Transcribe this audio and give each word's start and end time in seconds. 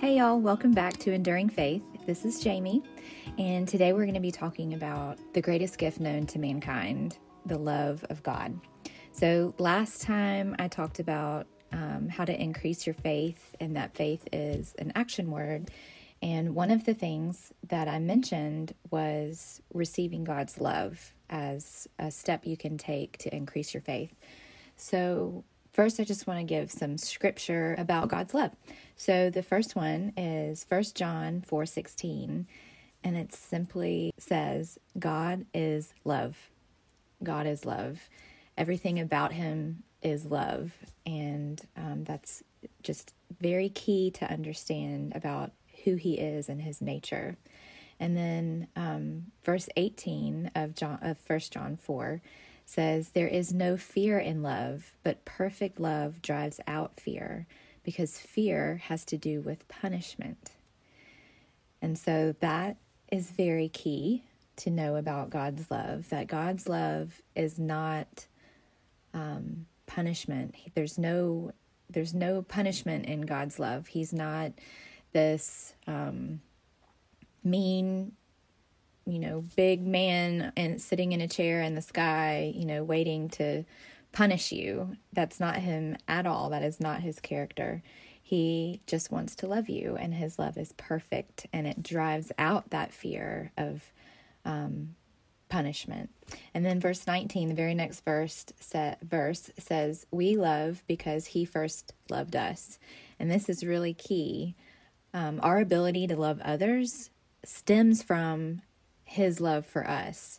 Hey, 0.00 0.16
y'all, 0.16 0.40
welcome 0.40 0.72
back 0.72 0.96
to 1.00 1.12
Enduring 1.12 1.50
Faith. 1.50 1.82
This 2.06 2.24
is 2.24 2.40
Jamie, 2.40 2.82
and 3.38 3.68
today 3.68 3.92
we're 3.92 4.06
going 4.06 4.14
to 4.14 4.18
be 4.18 4.32
talking 4.32 4.72
about 4.72 5.18
the 5.34 5.42
greatest 5.42 5.76
gift 5.76 6.00
known 6.00 6.24
to 6.28 6.38
mankind 6.38 7.18
the 7.44 7.58
love 7.58 8.02
of 8.08 8.22
God. 8.22 8.58
So, 9.12 9.54
last 9.58 10.00
time 10.00 10.56
I 10.58 10.68
talked 10.68 11.00
about 11.00 11.48
um, 11.72 12.08
how 12.08 12.24
to 12.24 12.34
increase 12.34 12.86
your 12.86 12.94
faith, 12.94 13.54
and 13.60 13.76
that 13.76 13.94
faith 13.94 14.26
is 14.32 14.74
an 14.78 14.90
action 14.94 15.30
word. 15.30 15.70
And 16.22 16.54
one 16.54 16.70
of 16.70 16.86
the 16.86 16.94
things 16.94 17.52
that 17.68 17.86
I 17.86 17.98
mentioned 17.98 18.72
was 18.90 19.60
receiving 19.74 20.24
God's 20.24 20.58
love 20.58 21.12
as 21.28 21.86
a 21.98 22.10
step 22.10 22.46
you 22.46 22.56
can 22.56 22.78
take 22.78 23.18
to 23.18 23.36
increase 23.36 23.74
your 23.74 23.82
faith. 23.82 24.14
So, 24.76 25.44
First, 25.72 26.00
I 26.00 26.04
just 26.04 26.26
want 26.26 26.40
to 26.40 26.44
give 26.44 26.70
some 26.70 26.98
scripture 26.98 27.76
about 27.78 28.08
God's 28.08 28.34
love. 28.34 28.50
So 28.96 29.30
the 29.30 29.42
first 29.42 29.76
one 29.76 30.12
is 30.16 30.66
1 30.68 30.94
John 30.94 31.42
4:16, 31.42 32.46
and 33.04 33.16
it 33.16 33.32
simply 33.32 34.12
says, 34.18 34.78
God 34.98 35.46
is 35.54 35.94
love. 36.04 36.50
God 37.22 37.46
is 37.46 37.64
love. 37.64 38.08
Everything 38.58 38.98
about 38.98 39.32
him 39.32 39.84
is 40.02 40.26
love, 40.26 40.72
and 41.06 41.60
um, 41.76 42.04
that's 42.04 42.42
just 42.82 43.14
very 43.40 43.68
key 43.68 44.10
to 44.10 44.30
understand 44.30 45.12
about 45.14 45.52
who 45.84 45.94
he 45.94 46.14
is 46.14 46.48
and 46.48 46.60
his 46.60 46.80
nature. 46.80 47.36
And 48.00 48.16
then 48.16 48.66
um, 48.76 49.26
verse 49.44 49.68
18 49.76 50.50
of 50.54 50.74
John 50.74 50.98
of 51.02 51.18
1 51.26 51.38
John 51.50 51.76
4 51.76 52.20
says, 52.70 53.10
There 53.10 53.26
is 53.26 53.52
no 53.52 53.76
fear 53.76 54.18
in 54.18 54.42
love, 54.42 54.92
but 55.02 55.24
perfect 55.24 55.80
love 55.80 56.22
drives 56.22 56.60
out 56.66 57.00
fear 57.00 57.46
because 57.82 58.18
fear 58.18 58.80
has 58.84 59.04
to 59.06 59.18
do 59.18 59.40
with 59.40 59.66
punishment. 59.68 60.52
And 61.82 61.98
so 61.98 62.34
that 62.40 62.76
is 63.10 63.30
very 63.32 63.68
key 63.68 64.22
to 64.56 64.70
know 64.70 64.96
about 64.96 65.30
God's 65.30 65.70
love 65.70 66.10
that 66.10 66.26
God's 66.26 66.68
love 66.68 67.22
is 67.34 67.58
not 67.58 68.26
um, 69.14 69.66
punishment. 69.86 70.54
There's 70.74 70.98
no 70.98 71.52
there's 71.88 72.14
no 72.14 72.42
punishment 72.42 73.06
in 73.06 73.22
God's 73.22 73.58
love. 73.58 73.88
He's 73.88 74.12
not 74.12 74.52
this 75.12 75.74
um, 75.88 76.40
mean 77.42 78.12
you 79.10 79.18
know, 79.18 79.44
big 79.56 79.86
man 79.86 80.52
and 80.56 80.80
sitting 80.80 81.12
in 81.12 81.20
a 81.20 81.28
chair 81.28 81.62
in 81.62 81.74
the 81.74 81.82
sky, 81.82 82.52
you 82.54 82.64
know, 82.64 82.84
waiting 82.84 83.28
to 83.30 83.64
punish 84.12 84.52
you. 84.52 84.96
That's 85.12 85.40
not 85.40 85.56
him 85.56 85.96
at 86.08 86.26
all. 86.26 86.50
That 86.50 86.62
is 86.62 86.80
not 86.80 87.00
his 87.00 87.20
character. 87.20 87.82
He 88.22 88.80
just 88.86 89.10
wants 89.10 89.34
to 89.36 89.46
love 89.46 89.68
you, 89.68 89.96
and 89.96 90.14
his 90.14 90.38
love 90.38 90.56
is 90.56 90.72
perfect, 90.76 91.46
and 91.52 91.66
it 91.66 91.82
drives 91.82 92.30
out 92.38 92.70
that 92.70 92.92
fear 92.92 93.50
of 93.56 93.92
um, 94.44 94.94
punishment. 95.48 96.10
And 96.54 96.64
then 96.64 96.80
verse 96.80 97.06
19, 97.06 97.48
the 97.48 97.54
very 97.54 97.74
next 97.74 98.04
verse, 98.04 98.46
set, 98.58 99.00
verse 99.02 99.50
says, 99.58 100.06
We 100.10 100.36
love 100.36 100.84
because 100.86 101.26
he 101.26 101.44
first 101.44 101.92
loved 102.08 102.36
us. 102.36 102.78
And 103.18 103.30
this 103.30 103.48
is 103.48 103.64
really 103.64 103.92
key. 103.92 104.54
Um, 105.12 105.40
our 105.42 105.58
ability 105.58 106.06
to 106.06 106.16
love 106.16 106.40
others 106.40 107.10
stems 107.44 108.02
from 108.02 108.62
his 109.10 109.40
love 109.40 109.66
for 109.66 109.84
us. 109.88 110.38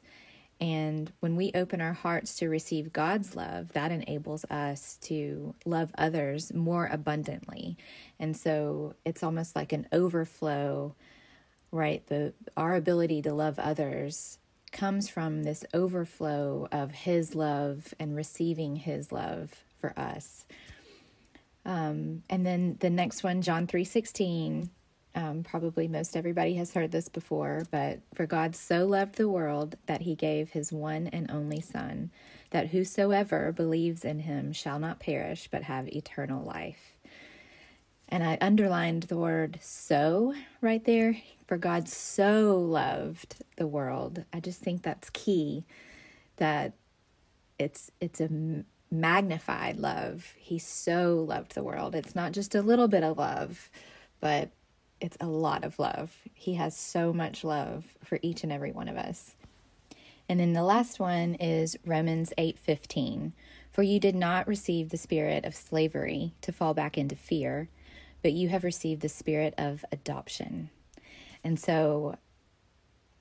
And 0.62 1.12
when 1.20 1.36
we 1.36 1.52
open 1.54 1.82
our 1.82 1.92
hearts 1.92 2.36
to 2.36 2.48
receive 2.48 2.94
God's 2.94 3.36
love, 3.36 3.74
that 3.74 3.92
enables 3.92 4.46
us 4.46 4.98
to 5.02 5.54
love 5.66 5.92
others 5.98 6.54
more 6.54 6.88
abundantly. 6.90 7.76
And 8.18 8.38
so 8.38 8.96
it's 9.04 9.24
almost 9.24 9.58
like 9.58 9.74
an 9.74 9.88
overflow, 9.92 10.96
right? 11.72 12.08
The 12.08 12.34
our 12.56 12.76
ability 12.76 13.24
to 13.24 13.34
love 13.34 13.60
others 13.60 14.40
comes 14.72 15.10
from 15.10 15.44
this 15.44 15.66
overflow 15.74 16.70
of 16.72 16.92
his 16.92 17.36
love 17.36 17.94
and 18.00 18.16
receiving 18.16 18.78
his 18.78 19.12
love 19.12 19.52
for 19.82 19.94
us. 20.00 20.46
Um, 21.66 22.24
and 22.30 22.46
then 22.46 22.78
the 22.80 22.90
next 22.90 23.22
one, 23.22 23.42
John 23.42 23.68
3:16, 23.68 24.70
um, 25.16 25.44
probably 25.44 25.88
most 25.88 26.16
everybody 26.16 26.56
has 26.56 26.74
heard 26.74 26.92
this 26.92 27.10
before, 27.10 27.66
but 27.72 28.00
for 28.14 28.26
God 28.26 28.56
so 28.56 28.86
loved 28.86 29.16
the 29.16 29.30
world 29.30 29.76
that 29.86 30.02
he 30.02 30.16
gave 30.16 30.52
his 30.52 30.72
one 30.72 31.08
and 31.08 31.30
only 31.30 31.62
Son, 31.62 32.12
that 32.52 32.70
whosoever 32.70 33.52
believes 33.52 34.06
in 34.06 34.20
him 34.20 34.54
shall 34.54 34.80
not 34.80 35.00
perish 35.00 35.50
but 35.52 35.64
have 35.64 35.88
eternal 35.90 36.44
life. 36.44 36.96
And 38.08 38.24
I 38.24 38.38
underlined 38.42 39.04
the 39.04 39.18
word 39.18 39.60
so 39.62 40.34
right 40.60 40.84
there. 40.84 41.18
For 41.48 41.58
God 41.58 41.88
so 41.88 42.58
loved 42.58 43.44
the 43.58 43.68
world. 43.68 44.24
I 44.32 44.40
just 44.40 44.62
think 44.62 44.84
that's 44.84 45.10
key 45.10 45.66
that 46.38 46.74
it's 47.58 47.92
it's 48.00 48.20
a 48.22 48.30
magnified 48.90 49.78
love. 49.78 50.34
He 50.38 50.60
so 50.60 51.26
loved 51.28 51.56
the 51.56 51.64
world. 51.64 51.96
It's 51.96 52.16
not 52.16 52.34
just 52.34 52.56
a 52.56 52.62
little 52.62 52.88
bit 52.88 53.04
of 53.04 53.18
love, 53.18 53.70
but 54.20 54.52
it's 55.02 55.18
a 55.20 55.28
lot 55.28 55.64
of 55.64 55.80
love. 55.80 56.16
He 56.34 56.54
has 56.54 56.78
so 56.78 57.12
much 57.12 57.44
love 57.44 57.86
for 58.04 58.20
each 58.22 58.44
and 58.44 58.52
every 58.52 58.72
one 58.72 58.88
of 58.88 58.98
us. 58.98 59.36
And 60.30 60.40
then 60.40 60.54
the 60.54 60.64
last 60.64 61.00
one 61.00 61.36
is 61.36 61.78
Romans 61.86 62.32
8:15. 62.38 63.34
For 63.72 63.84
you 63.84 64.00
did 64.00 64.16
not 64.16 64.48
receive 64.48 64.90
the 64.90 64.98
spirit 64.98 65.44
of 65.44 65.56
slavery 65.56 66.34
to 66.42 66.52
fall 66.52 66.74
back 66.74 66.98
into 66.98 67.16
fear, 67.16 67.70
but 68.22 68.34
you 68.34 68.50
have 68.50 68.64
received 68.64 69.02
the 69.02 69.10
spirit 69.10 69.54
of 69.58 69.84
adoption. 69.92 70.70
And 71.44 71.60
so, 71.60 72.16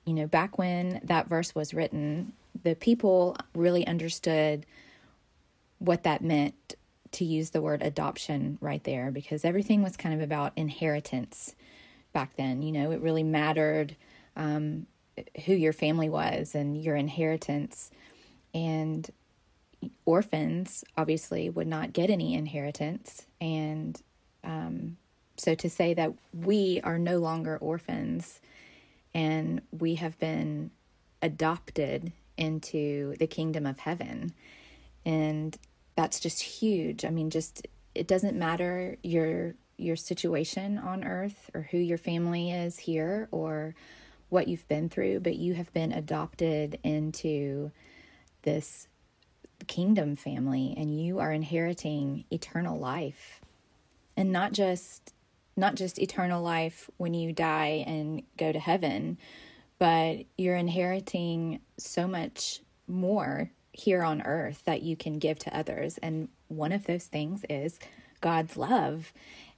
you 0.05 0.13
know, 0.13 0.27
back 0.27 0.57
when 0.57 1.01
that 1.03 1.27
verse 1.27 1.55
was 1.55 1.73
written, 1.73 2.33
the 2.63 2.75
people 2.75 3.35
really 3.55 3.87
understood 3.87 4.65
what 5.79 6.03
that 6.03 6.21
meant 6.21 6.75
to 7.11 7.25
use 7.25 7.49
the 7.49 7.61
word 7.61 7.81
adoption 7.81 8.57
right 8.61 8.83
there 8.83 9.11
because 9.11 9.43
everything 9.43 9.81
was 9.81 9.97
kind 9.97 10.15
of 10.15 10.21
about 10.21 10.53
inheritance 10.55 11.55
back 12.13 12.35
then. 12.35 12.61
You 12.61 12.71
know, 12.71 12.91
it 12.91 13.01
really 13.01 13.23
mattered 13.23 13.95
um, 14.35 14.87
who 15.45 15.53
your 15.53 15.73
family 15.73 16.09
was 16.09 16.55
and 16.55 16.81
your 16.81 16.95
inheritance. 16.95 17.91
And 18.53 19.09
orphans 20.05 20.83
obviously 20.97 21.49
would 21.49 21.67
not 21.67 21.93
get 21.93 22.09
any 22.09 22.33
inheritance. 22.33 23.25
And 23.39 24.01
um, 24.43 24.97
so 25.37 25.55
to 25.55 25.69
say 25.69 25.93
that 25.93 26.13
we 26.33 26.81
are 26.83 26.99
no 26.99 27.19
longer 27.19 27.57
orphans 27.57 28.39
and 29.13 29.61
we 29.71 29.95
have 29.95 30.17
been 30.19 30.71
adopted 31.21 32.11
into 32.37 33.15
the 33.19 33.27
kingdom 33.27 33.65
of 33.65 33.79
heaven. 33.79 34.33
And 35.05 35.57
that's 35.95 36.19
just 36.19 36.41
huge. 36.41 37.05
I 37.05 37.09
mean, 37.09 37.29
just 37.29 37.67
it 37.93 38.07
doesn't 38.07 38.37
matter 38.37 38.97
your 39.03 39.55
your 39.81 39.95
situation 39.95 40.77
on 40.77 41.03
earth 41.03 41.49
or 41.53 41.63
who 41.71 41.77
your 41.77 41.97
family 41.97 42.51
is 42.51 42.79
here 42.79 43.27
or 43.31 43.75
what 44.29 44.47
you've 44.47 44.67
been 44.67 44.89
through, 44.89 45.19
but 45.19 45.35
you 45.35 45.53
have 45.53 45.71
been 45.73 45.91
adopted 45.91 46.79
into 46.83 47.71
this 48.43 48.87
kingdom 49.67 50.15
family 50.15 50.73
and 50.77 50.99
you 50.99 51.19
are 51.19 51.31
inheriting 51.31 52.25
eternal 52.31 52.79
life. 52.79 53.41
And 54.17 54.31
not 54.31 54.53
just 54.53 55.13
not 55.57 55.75
just 55.75 55.99
eternal 55.99 56.41
life 56.41 56.89
when 56.97 57.13
you 57.13 57.33
die 57.33 57.83
and 57.85 58.23
go 58.37 58.51
to 58.51 58.59
heaven, 58.59 59.17
but 59.77 60.25
you're 60.37 60.55
inheriting 60.55 61.59
so 61.77 62.07
much 62.07 62.61
more 62.87 63.51
here 63.73 64.03
on 64.03 64.21
earth 64.21 64.63
that 64.65 64.81
you 64.81 64.95
can 64.95 65.19
give 65.19 65.39
to 65.39 65.55
others. 65.57 65.97
And 66.01 66.29
one 66.47 66.71
of 66.71 66.85
those 66.85 67.05
things 67.05 67.43
is 67.49 67.79
God's 68.21 68.55
love. 68.55 69.11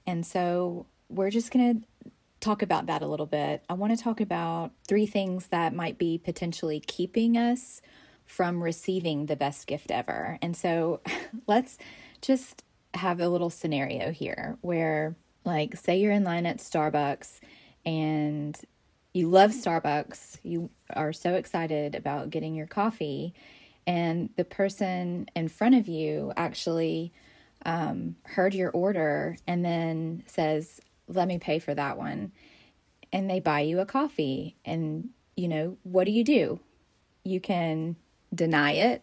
And 0.06 0.24
so 0.24 0.86
we're 1.08 1.30
just 1.30 1.50
going 1.50 1.82
to 1.82 2.10
talk 2.40 2.62
about 2.62 2.86
that 2.86 3.02
a 3.02 3.06
little 3.06 3.26
bit. 3.26 3.64
I 3.68 3.74
want 3.74 3.96
to 3.96 4.02
talk 4.02 4.20
about 4.20 4.72
three 4.86 5.06
things 5.06 5.46
that 5.48 5.74
might 5.74 5.98
be 5.98 6.18
potentially 6.18 6.80
keeping 6.80 7.38
us 7.38 7.80
from 8.26 8.62
receiving 8.62 9.26
the 9.26 9.36
best 9.36 9.66
gift 9.66 9.90
ever. 9.90 10.38
And 10.42 10.56
so 10.56 11.00
let's 11.46 11.78
just 12.20 12.62
have 12.94 13.20
a 13.20 13.28
little 13.28 13.50
scenario 13.50 14.10
here 14.10 14.58
where, 14.60 15.16
like, 15.44 15.76
say 15.76 15.98
you're 15.98 16.12
in 16.12 16.24
line 16.24 16.46
at 16.46 16.58
Starbucks 16.58 17.40
and 17.84 18.58
you 19.12 19.28
love 19.28 19.52
Starbucks, 19.52 20.38
you 20.42 20.70
are 20.90 21.12
so 21.12 21.34
excited 21.34 21.94
about 21.94 22.30
getting 22.30 22.54
your 22.54 22.66
coffee, 22.66 23.32
and 23.86 24.30
the 24.36 24.44
person 24.44 25.28
in 25.36 25.48
front 25.48 25.74
of 25.76 25.88
you 25.88 26.32
actually 26.36 27.12
um, 27.64 28.16
heard 28.24 28.54
your 28.54 28.70
order 28.70 29.36
and 29.46 29.64
then 29.64 30.22
says, 30.26 30.80
let 31.08 31.28
me 31.28 31.38
pay 31.38 31.58
for 31.58 31.74
that 31.74 31.98
one. 31.98 32.32
And 33.12 33.30
they 33.30 33.40
buy 33.40 33.60
you 33.60 33.80
a 33.80 33.86
coffee. 33.86 34.56
And, 34.64 35.10
you 35.36 35.48
know, 35.48 35.76
what 35.82 36.04
do 36.04 36.10
you 36.10 36.24
do? 36.24 36.60
You 37.24 37.40
can 37.40 37.96
deny 38.34 38.72
it 38.72 39.02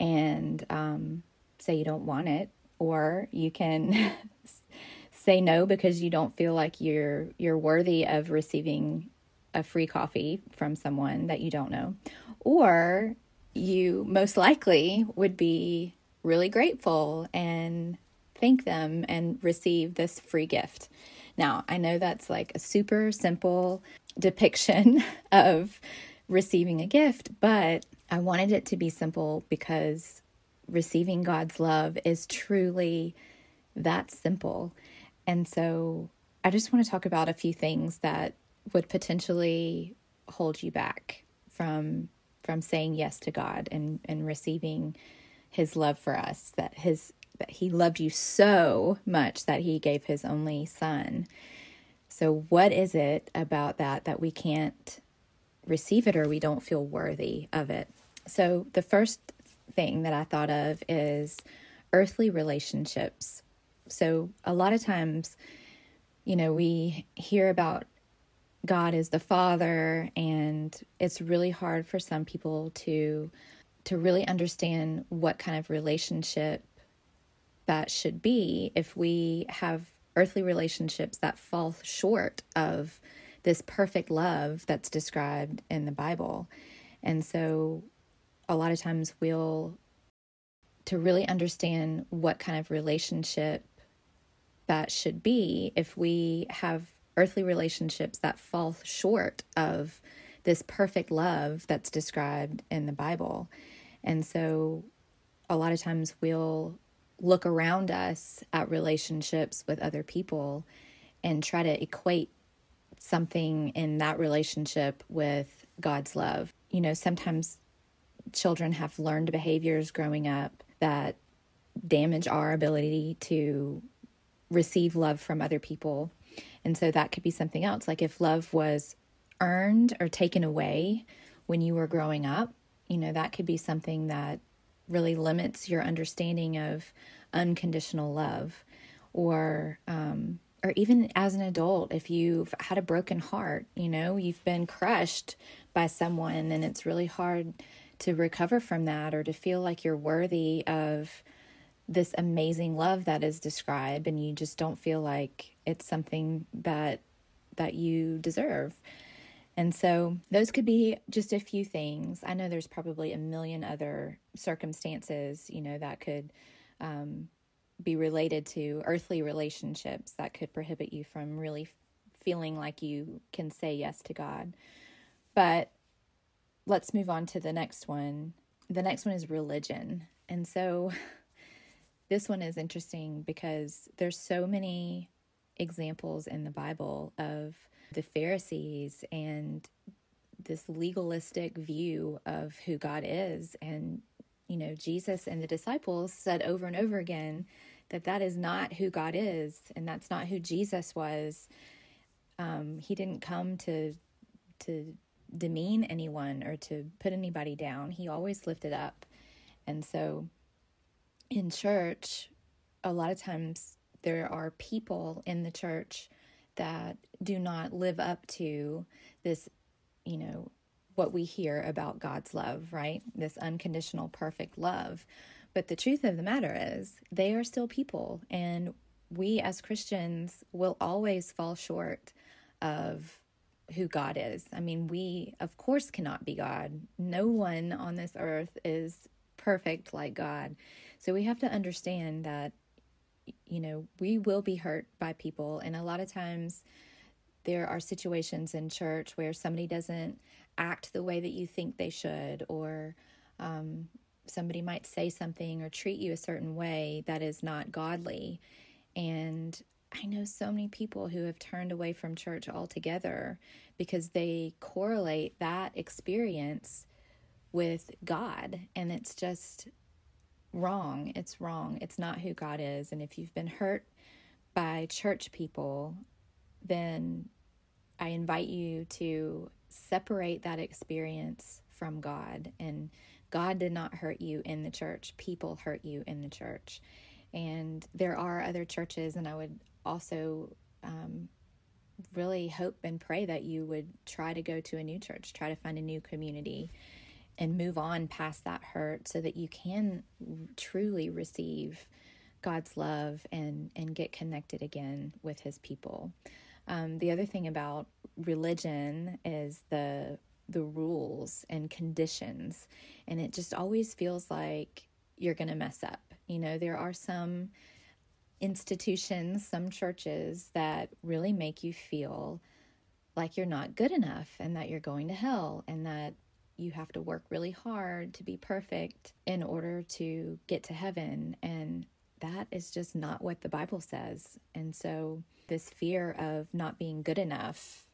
and 0.00 0.64
um, 0.70 1.22
say 1.58 1.74
you 1.74 1.84
don't 1.84 2.06
want 2.06 2.28
it, 2.28 2.50
or 2.78 3.28
you 3.30 3.50
can 3.50 4.12
say 5.12 5.40
no 5.40 5.66
because 5.66 6.00
you 6.02 6.10
don't 6.10 6.36
feel 6.36 6.54
like 6.54 6.80
you're 6.80 7.28
you're 7.38 7.58
worthy 7.58 8.06
of 8.06 8.30
receiving 8.30 9.10
a 9.54 9.62
free 9.62 9.86
coffee 9.86 10.40
from 10.52 10.76
someone 10.76 11.26
that 11.26 11.40
you 11.40 11.50
don't 11.50 11.70
know 11.70 11.94
or 12.40 13.14
you 13.54 14.04
most 14.06 14.36
likely 14.36 15.04
would 15.16 15.36
be 15.36 15.94
really 16.28 16.48
grateful 16.48 17.26
and 17.32 17.98
thank 18.36 18.64
them 18.64 19.04
and 19.08 19.38
receive 19.42 19.94
this 19.94 20.20
free 20.20 20.46
gift. 20.46 20.88
Now, 21.36 21.64
I 21.68 21.78
know 21.78 21.98
that's 21.98 22.30
like 22.30 22.52
a 22.54 22.58
super 22.58 23.10
simple 23.10 23.82
depiction 24.18 25.02
of 25.32 25.80
receiving 26.28 26.80
a 26.80 26.86
gift, 26.86 27.30
but 27.40 27.86
I 28.10 28.18
wanted 28.18 28.52
it 28.52 28.66
to 28.66 28.76
be 28.76 28.90
simple 28.90 29.44
because 29.48 30.22
receiving 30.68 31.22
God's 31.22 31.58
love 31.58 31.98
is 32.04 32.26
truly 32.26 33.14
that 33.74 34.10
simple. 34.10 34.72
And 35.26 35.48
so 35.48 36.10
I 36.44 36.50
just 36.50 36.72
want 36.72 36.84
to 36.84 36.90
talk 36.90 37.06
about 37.06 37.28
a 37.28 37.34
few 37.34 37.54
things 37.54 37.98
that 37.98 38.34
would 38.72 38.88
potentially 38.88 39.94
hold 40.28 40.62
you 40.62 40.70
back 40.70 41.24
from 41.50 42.08
from 42.42 42.62
saying 42.62 42.94
yes 42.94 43.18
to 43.20 43.30
God 43.30 43.68
and 43.72 44.00
and 44.04 44.26
receiving 44.26 44.94
his 45.50 45.76
love 45.76 45.98
for 45.98 46.16
us 46.16 46.52
that 46.56 46.74
his 46.74 47.12
that 47.38 47.50
he 47.50 47.70
loved 47.70 48.00
you 48.00 48.10
so 48.10 48.98
much 49.06 49.46
that 49.46 49.60
he 49.60 49.78
gave 49.78 50.04
his 50.04 50.24
only 50.24 50.66
son. 50.66 51.26
So 52.08 52.44
what 52.48 52.72
is 52.72 52.94
it 52.94 53.30
about 53.34 53.78
that 53.78 54.04
that 54.06 54.20
we 54.20 54.32
can't 54.32 55.00
receive 55.66 56.08
it 56.08 56.16
or 56.16 56.28
we 56.28 56.40
don't 56.40 56.62
feel 56.62 56.84
worthy 56.84 57.48
of 57.52 57.70
it? 57.70 57.88
So 58.26 58.66
the 58.72 58.82
first 58.82 59.20
thing 59.72 60.02
that 60.02 60.12
I 60.12 60.24
thought 60.24 60.50
of 60.50 60.82
is 60.88 61.36
earthly 61.92 62.30
relationships. 62.30 63.42
So 63.88 64.30
a 64.44 64.52
lot 64.52 64.72
of 64.72 64.82
times, 64.82 65.36
you 66.24 66.34
know, 66.34 66.52
we 66.52 67.06
hear 67.14 67.48
about 67.48 67.84
God 68.66 68.94
as 68.94 69.10
the 69.10 69.20
Father, 69.20 70.10
and 70.16 70.76
it's 70.98 71.20
really 71.20 71.50
hard 71.50 71.86
for 71.86 71.98
some 71.98 72.24
people 72.24 72.70
to 72.74 73.30
to 73.88 73.96
really 73.96 74.28
understand 74.28 75.06
what 75.08 75.38
kind 75.38 75.56
of 75.56 75.70
relationship 75.70 76.62
that 77.64 77.90
should 77.90 78.20
be 78.20 78.70
if 78.74 78.94
we 78.94 79.46
have 79.48 79.82
earthly 80.14 80.42
relationships 80.42 81.16
that 81.16 81.38
fall 81.38 81.74
short 81.82 82.42
of 82.54 83.00
this 83.44 83.62
perfect 83.64 84.10
love 84.10 84.66
that's 84.66 84.90
described 84.90 85.62
in 85.70 85.86
the 85.86 85.90
Bible. 85.90 86.50
And 87.02 87.24
so 87.24 87.82
a 88.46 88.56
lot 88.56 88.72
of 88.72 88.78
times 88.78 89.14
we'll 89.20 89.78
to 90.84 90.98
really 90.98 91.26
understand 91.26 92.04
what 92.10 92.38
kind 92.38 92.58
of 92.58 92.70
relationship 92.70 93.64
that 94.66 94.90
should 94.90 95.22
be 95.22 95.72
if 95.76 95.96
we 95.96 96.46
have 96.50 96.82
earthly 97.16 97.42
relationships 97.42 98.18
that 98.18 98.38
fall 98.38 98.76
short 98.82 99.44
of 99.56 99.98
this 100.44 100.62
perfect 100.66 101.10
love 101.10 101.66
that's 101.66 101.88
described 101.88 102.62
in 102.70 102.84
the 102.84 102.92
Bible. 102.92 103.48
And 104.04 104.24
so 104.24 104.84
a 105.48 105.56
lot 105.56 105.72
of 105.72 105.80
times 105.80 106.14
we'll 106.20 106.78
look 107.20 107.46
around 107.46 107.90
us 107.90 108.42
at 108.52 108.70
relationships 108.70 109.64
with 109.66 109.80
other 109.80 110.02
people 110.02 110.64
and 111.24 111.42
try 111.42 111.62
to 111.62 111.82
equate 111.82 112.30
something 112.98 113.70
in 113.70 113.98
that 113.98 114.18
relationship 114.18 115.02
with 115.08 115.66
God's 115.80 116.14
love. 116.14 116.52
You 116.70 116.80
know, 116.80 116.94
sometimes 116.94 117.58
children 118.32 118.72
have 118.72 118.98
learned 118.98 119.32
behaviors 119.32 119.90
growing 119.90 120.28
up 120.28 120.62
that 120.80 121.16
damage 121.86 122.28
our 122.28 122.52
ability 122.52 123.16
to 123.20 123.82
receive 124.50 124.96
love 124.96 125.20
from 125.20 125.40
other 125.40 125.58
people 125.58 126.10
and 126.64 126.76
so 126.76 126.90
that 126.90 127.12
could 127.12 127.22
be 127.22 127.30
something 127.30 127.64
else. 127.64 127.88
Like 127.88 128.02
if 128.02 128.20
love 128.20 128.52
was 128.52 128.96
earned 129.40 129.96
or 130.00 130.08
taken 130.08 130.44
away 130.44 131.04
when 131.46 131.60
you 131.60 131.74
were 131.74 131.86
growing 131.86 132.26
up, 132.26 132.52
you 132.88 132.98
know, 132.98 133.12
that 133.12 133.32
could 133.32 133.46
be 133.46 133.56
something 133.56 134.08
that 134.08 134.40
really 134.88 135.14
limits 135.14 135.68
your 135.68 135.82
understanding 135.82 136.56
of 136.56 136.92
unconditional 137.32 138.12
love. 138.12 138.64
Or, 139.12 139.78
um, 139.86 140.38
or 140.64 140.72
even 140.76 141.10
as 141.14 141.34
an 141.34 141.42
adult, 141.42 141.92
if 141.92 142.10
you've 142.10 142.54
had 142.60 142.78
a 142.78 142.82
broken 142.82 143.20
heart, 143.20 143.66
you 143.74 143.88
know, 143.88 144.16
you've 144.16 144.44
been 144.44 144.66
crushed 144.66 145.36
by 145.72 145.86
someone 145.86 146.50
and 146.50 146.64
it's 146.64 146.86
really 146.86 147.06
hard 147.06 147.54
to 148.00 148.14
recover 148.14 148.60
from 148.60 148.84
that 148.84 149.14
or 149.14 149.22
to 149.24 149.32
feel 149.32 149.60
like 149.60 149.84
you're 149.84 149.96
worthy 149.96 150.64
of 150.66 151.22
this 151.88 152.14
amazing 152.18 152.76
love 152.76 153.06
that 153.06 153.24
is 153.24 153.40
described 153.40 154.06
and 154.06 154.24
you 154.24 154.32
just 154.32 154.58
don't 154.58 154.78
feel 154.78 155.00
like 155.00 155.56
it's 155.64 155.86
something 155.86 156.44
that 156.52 157.00
that 157.56 157.74
you 157.74 158.18
deserve. 158.18 158.74
And 159.58 159.74
so 159.74 160.16
those 160.30 160.52
could 160.52 160.64
be 160.64 160.98
just 161.10 161.32
a 161.32 161.40
few 161.40 161.64
things. 161.64 162.20
I 162.24 162.34
know 162.34 162.48
there's 162.48 162.68
probably 162.68 163.12
a 163.12 163.18
million 163.18 163.64
other 163.64 164.20
circumstances, 164.36 165.50
you 165.52 165.60
know, 165.60 165.76
that 165.78 165.98
could 165.98 166.32
um, 166.80 167.26
be 167.82 167.96
related 167.96 168.46
to 168.46 168.82
earthly 168.84 169.20
relationships 169.20 170.12
that 170.12 170.32
could 170.32 170.52
prohibit 170.52 170.92
you 170.92 171.02
from 171.02 171.36
really 171.36 171.66
feeling 172.22 172.56
like 172.56 172.82
you 172.82 173.20
can 173.32 173.50
say 173.50 173.74
yes 173.74 174.00
to 174.02 174.14
God. 174.14 174.54
But 175.34 175.72
let's 176.64 176.94
move 176.94 177.10
on 177.10 177.26
to 177.26 177.40
the 177.40 177.52
next 177.52 177.88
one. 177.88 178.34
The 178.70 178.82
next 178.82 179.06
one 179.06 179.16
is 179.16 179.28
religion. 179.28 180.06
And 180.28 180.46
so 180.46 180.92
this 182.08 182.28
one 182.28 182.42
is 182.42 182.58
interesting 182.58 183.22
because 183.22 183.88
there's 183.96 184.16
so 184.16 184.46
many 184.46 185.10
examples 185.56 186.28
in 186.28 186.44
the 186.44 186.50
Bible 186.52 187.12
of 187.18 187.56
the 187.92 188.02
Pharisees 188.02 189.04
and 189.10 189.68
this 190.42 190.64
legalistic 190.68 191.56
view 191.56 192.20
of 192.26 192.56
who 192.64 192.76
God 192.78 193.04
is. 193.06 193.56
And 193.60 194.02
you 194.48 194.56
know 194.56 194.74
Jesus 194.74 195.26
and 195.26 195.42
the 195.42 195.46
disciples 195.46 196.12
said 196.12 196.42
over 196.42 196.66
and 196.66 196.76
over 196.76 196.98
again 196.98 197.46
that 197.90 198.04
that 198.04 198.22
is 198.22 198.36
not 198.36 198.72
who 198.72 198.90
God 198.90 199.14
is 199.16 199.60
and 199.76 199.86
that's 199.86 200.10
not 200.10 200.26
who 200.26 200.38
Jesus 200.38 200.94
was. 200.94 201.48
Um, 202.38 202.78
he 202.78 202.94
didn't 202.94 203.20
come 203.20 203.56
to 203.58 203.94
to 204.60 204.94
demean 205.36 205.84
anyone 205.84 206.42
or 206.42 206.56
to 206.56 206.86
put 206.98 207.12
anybody 207.12 207.54
down. 207.54 207.90
He 207.90 208.08
always 208.08 208.46
lifted 208.46 208.72
up. 208.72 209.04
And 209.66 209.84
so 209.84 210.26
in 211.30 211.50
church, 211.50 212.30
a 212.82 212.92
lot 212.92 213.10
of 213.10 213.20
times 213.20 213.76
there 214.02 214.30
are 214.32 214.50
people 214.52 215.22
in 215.26 215.42
the 215.42 215.50
church 215.50 216.08
that 216.58 216.98
do 217.22 217.40
not 217.40 217.72
live 217.72 217.98
up 217.98 218.26
to 218.26 218.86
this, 219.24 219.48
you 220.04 220.18
know, 220.18 220.52
what 220.94 221.12
we 221.12 221.24
hear 221.24 221.62
about 221.62 221.98
God's 221.98 222.34
love, 222.34 222.68
right? 222.72 223.02
This 223.14 223.36
unconditional, 223.38 224.08
perfect 224.08 224.58
love. 224.58 225.06
But 225.54 225.68
the 225.68 225.76
truth 225.76 226.04
of 226.04 226.16
the 226.16 226.22
matter 226.22 226.54
is, 226.56 227.00
they 227.10 227.34
are 227.34 227.44
still 227.44 227.66
people, 227.66 228.20
and 228.30 228.74
we 229.10 229.40
as 229.40 229.60
Christians 229.60 230.44
will 230.52 230.76
always 230.80 231.32
fall 231.32 231.54
short 231.54 232.12
of 232.60 233.18
who 233.74 233.86
God 233.86 234.18
is. 234.20 234.44
I 234.52 234.60
mean, 234.60 234.86
we, 234.88 235.34
of 235.40 235.56
course, 235.56 235.90
cannot 235.90 236.24
be 236.24 236.34
God. 236.34 236.80
No 236.98 237.26
one 237.28 237.72
on 237.72 237.94
this 237.94 238.12
earth 238.18 238.58
is 238.64 239.08
perfect 239.36 239.94
like 239.94 240.14
God. 240.14 240.56
So 240.98 241.12
we 241.12 241.24
have 241.24 241.38
to 241.40 241.46
understand 241.46 242.24
that, 242.24 242.52
you 243.46 243.60
know, 243.60 243.86
we 244.00 244.18
will 244.18 244.42
be 244.42 244.56
hurt 244.56 244.86
by 244.98 245.12
people. 245.14 245.60
And 245.60 245.76
a 245.76 245.82
lot 245.82 246.00
of 246.00 246.12
times 246.12 246.62
there 247.44 247.66
are 247.66 247.80
situations 247.80 248.54
in 248.54 248.68
church 248.68 249.16
where 249.16 249.32
somebody 249.32 249.66
doesn't 249.66 250.20
act 250.56 250.92
the 250.92 251.02
way 251.02 251.20
that 251.20 251.30
you 251.30 251.46
think 251.46 251.76
they 251.76 251.90
should, 251.90 252.44
or 252.48 252.94
um, 253.38 253.88
somebody 254.26 254.60
might 254.60 254.86
say 254.86 255.08
something 255.08 255.62
or 255.62 255.68
treat 255.68 255.98
you 255.98 256.12
a 256.12 256.16
certain 256.16 256.56
way 256.56 257.04
that 257.06 257.22
is 257.22 257.42
not 257.42 257.72
godly. 257.72 258.40
And 258.96 259.58
I 259.92 260.06
know 260.06 260.24
so 260.24 260.52
many 260.52 260.68
people 260.68 261.08
who 261.08 261.24
have 261.24 261.38
turned 261.38 261.72
away 261.72 261.92
from 261.92 262.14
church 262.14 262.48
altogether 262.48 263.38
because 263.78 264.10
they 264.10 264.52
correlate 264.60 265.38
that 265.38 265.72
experience 265.74 266.84
with 267.52 267.90
God. 268.04 268.60
And 268.76 268.92
it's 268.92 269.14
just 269.14 269.68
wrong. 270.52 271.12
It's 271.14 271.40
wrong. 271.40 271.78
It's 271.80 271.98
not 271.98 272.20
who 272.20 272.34
God 272.34 272.60
is. 272.62 272.92
And 272.92 273.02
if 273.02 273.18
you've 273.18 273.34
been 273.34 273.46
hurt 273.46 273.84
by 274.54 274.86
church 274.90 275.30
people, 275.32 275.94
then 276.64 277.28
I 278.00 278.08
invite 278.08 278.48
you 278.48 278.84
to 278.84 279.50
separate 279.68 280.42
that 280.42 280.58
experience 280.58 281.60
from 281.70 282.00
God. 282.00 282.52
And 282.58 282.90
God 283.30 283.58
did 283.58 283.72
not 283.72 283.94
hurt 283.94 284.20
you 284.20 284.42
in 284.44 284.62
the 284.62 284.70
church, 284.70 285.14
people 285.16 285.58
hurt 285.62 285.84
you 285.84 286.02
in 286.06 286.22
the 286.22 286.28
church. 286.28 286.80
And 287.34 287.86
there 287.94 288.16
are 288.16 288.42
other 288.42 288.64
churches, 288.64 289.16
and 289.16 289.28
I 289.28 289.34
would 289.34 289.60
also 289.84 290.50
um, 290.82 291.28
really 292.14 292.48
hope 292.48 292.76
and 292.84 293.00
pray 293.00 293.26
that 293.26 293.42
you 293.42 293.64
would 293.66 293.88
try 294.06 294.32
to 294.32 294.42
go 294.42 294.60
to 294.60 294.78
a 294.78 294.82
new 294.82 294.98
church, 294.98 295.32
try 295.34 295.50
to 295.50 295.56
find 295.56 295.76
a 295.76 295.82
new 295.82 296.00
community 296.00 296.70
and 297.38 297.56
move 297.56 297.78
on 297.78 298.08
past 298.08 298.44
that 298.44 298.62
hurt 298.62 299.08
so 299.08 299.20
that 299.20 299.36
you 299.36 299.48
can 299.48 300.02
truly 300.56 301.08
receive 301.08 301.86
God's 302.42 302.76
love 302.76 303.24
and 303.32 303.70
and 303.76 303.94
get 303.94 304.12
connected 304.12 304.62
again 304.62 305.12
with 305.22 305.40
His 305.40 305.58
people. 305.58 306.12
Um, 306.66 306.98
the 306.98 307.10
other 307.10 307.24
thing 307.24 307.46
about 307.46 307.86
religion 308.16 309.18
is 309.24 309.62
the 309.70 310.18
the 310.48 310.62
rules 310.62 311.44
and 311.48 311.70
conditions, 311.70 312.66
and 313.06 313.20
it 313.20 313.32
just 313.32 313.54
always 313.54 313.94
feels 313.94 314.30
like 314.30 314.88
you're 315.16 315.34
going 315.34 315.48
to 315.48 315.54
mess 315.54 315.82
up. 315.82 316.14
You 316.26 316.38
know, 316.38 316.58
there 316.58 316.76
are 316.76 316.92
some 316.92 317.50
institutions, 318.40 319.46
some 319.46 319.70
churches 319.70 320.50
that 320.54 320.90
really 321.02 321.32
make 321.32 321.64
you 321.64 321.72
feel 321.72 322.40
like 323.16 323.36
you're 323.36 323.46
not 323.46 323.74
good 323.74 323.90
enough 323.90 324.28
and 324.38 324.54
that 324.56 324.68
you're 324.68 324.78
going 324.78 325.08
to 325.08 325.14
hell 325.14 325.64
and 325.66 325.84
that 325.86 326.14
you 326.58 326.72
have 326.72 326.92
to 326.92 327.00
work 327.00 327.22
really 327.30 327.52
hard 327.52 328.12
to 328.14 328.24
be 328.24 328.36
perfect 328.36 329.12
in 329.26 329.42
order 329.42 329.82
to 329.82 330.38
get 330.48 330.64
to 330.64 330.74
heaven. 330.74 331.36
And 331.42 331.86
that 332.20 332.48
is 332.50 332.70
just 332.70 332.96
not 332.96 333.22
what 333.22 333.40
the 333.40 333.48
Bible 333.48 333.80
says. 333.80 334.38
And 334.54 334.74
so 334.74 335.22
this 335.46 335.70
fear 335.70 336.16
of 336.18 336.48
not 336.52 336.78
being 336.78 337.02
good 337.02 337.18
enough 337.18 337.86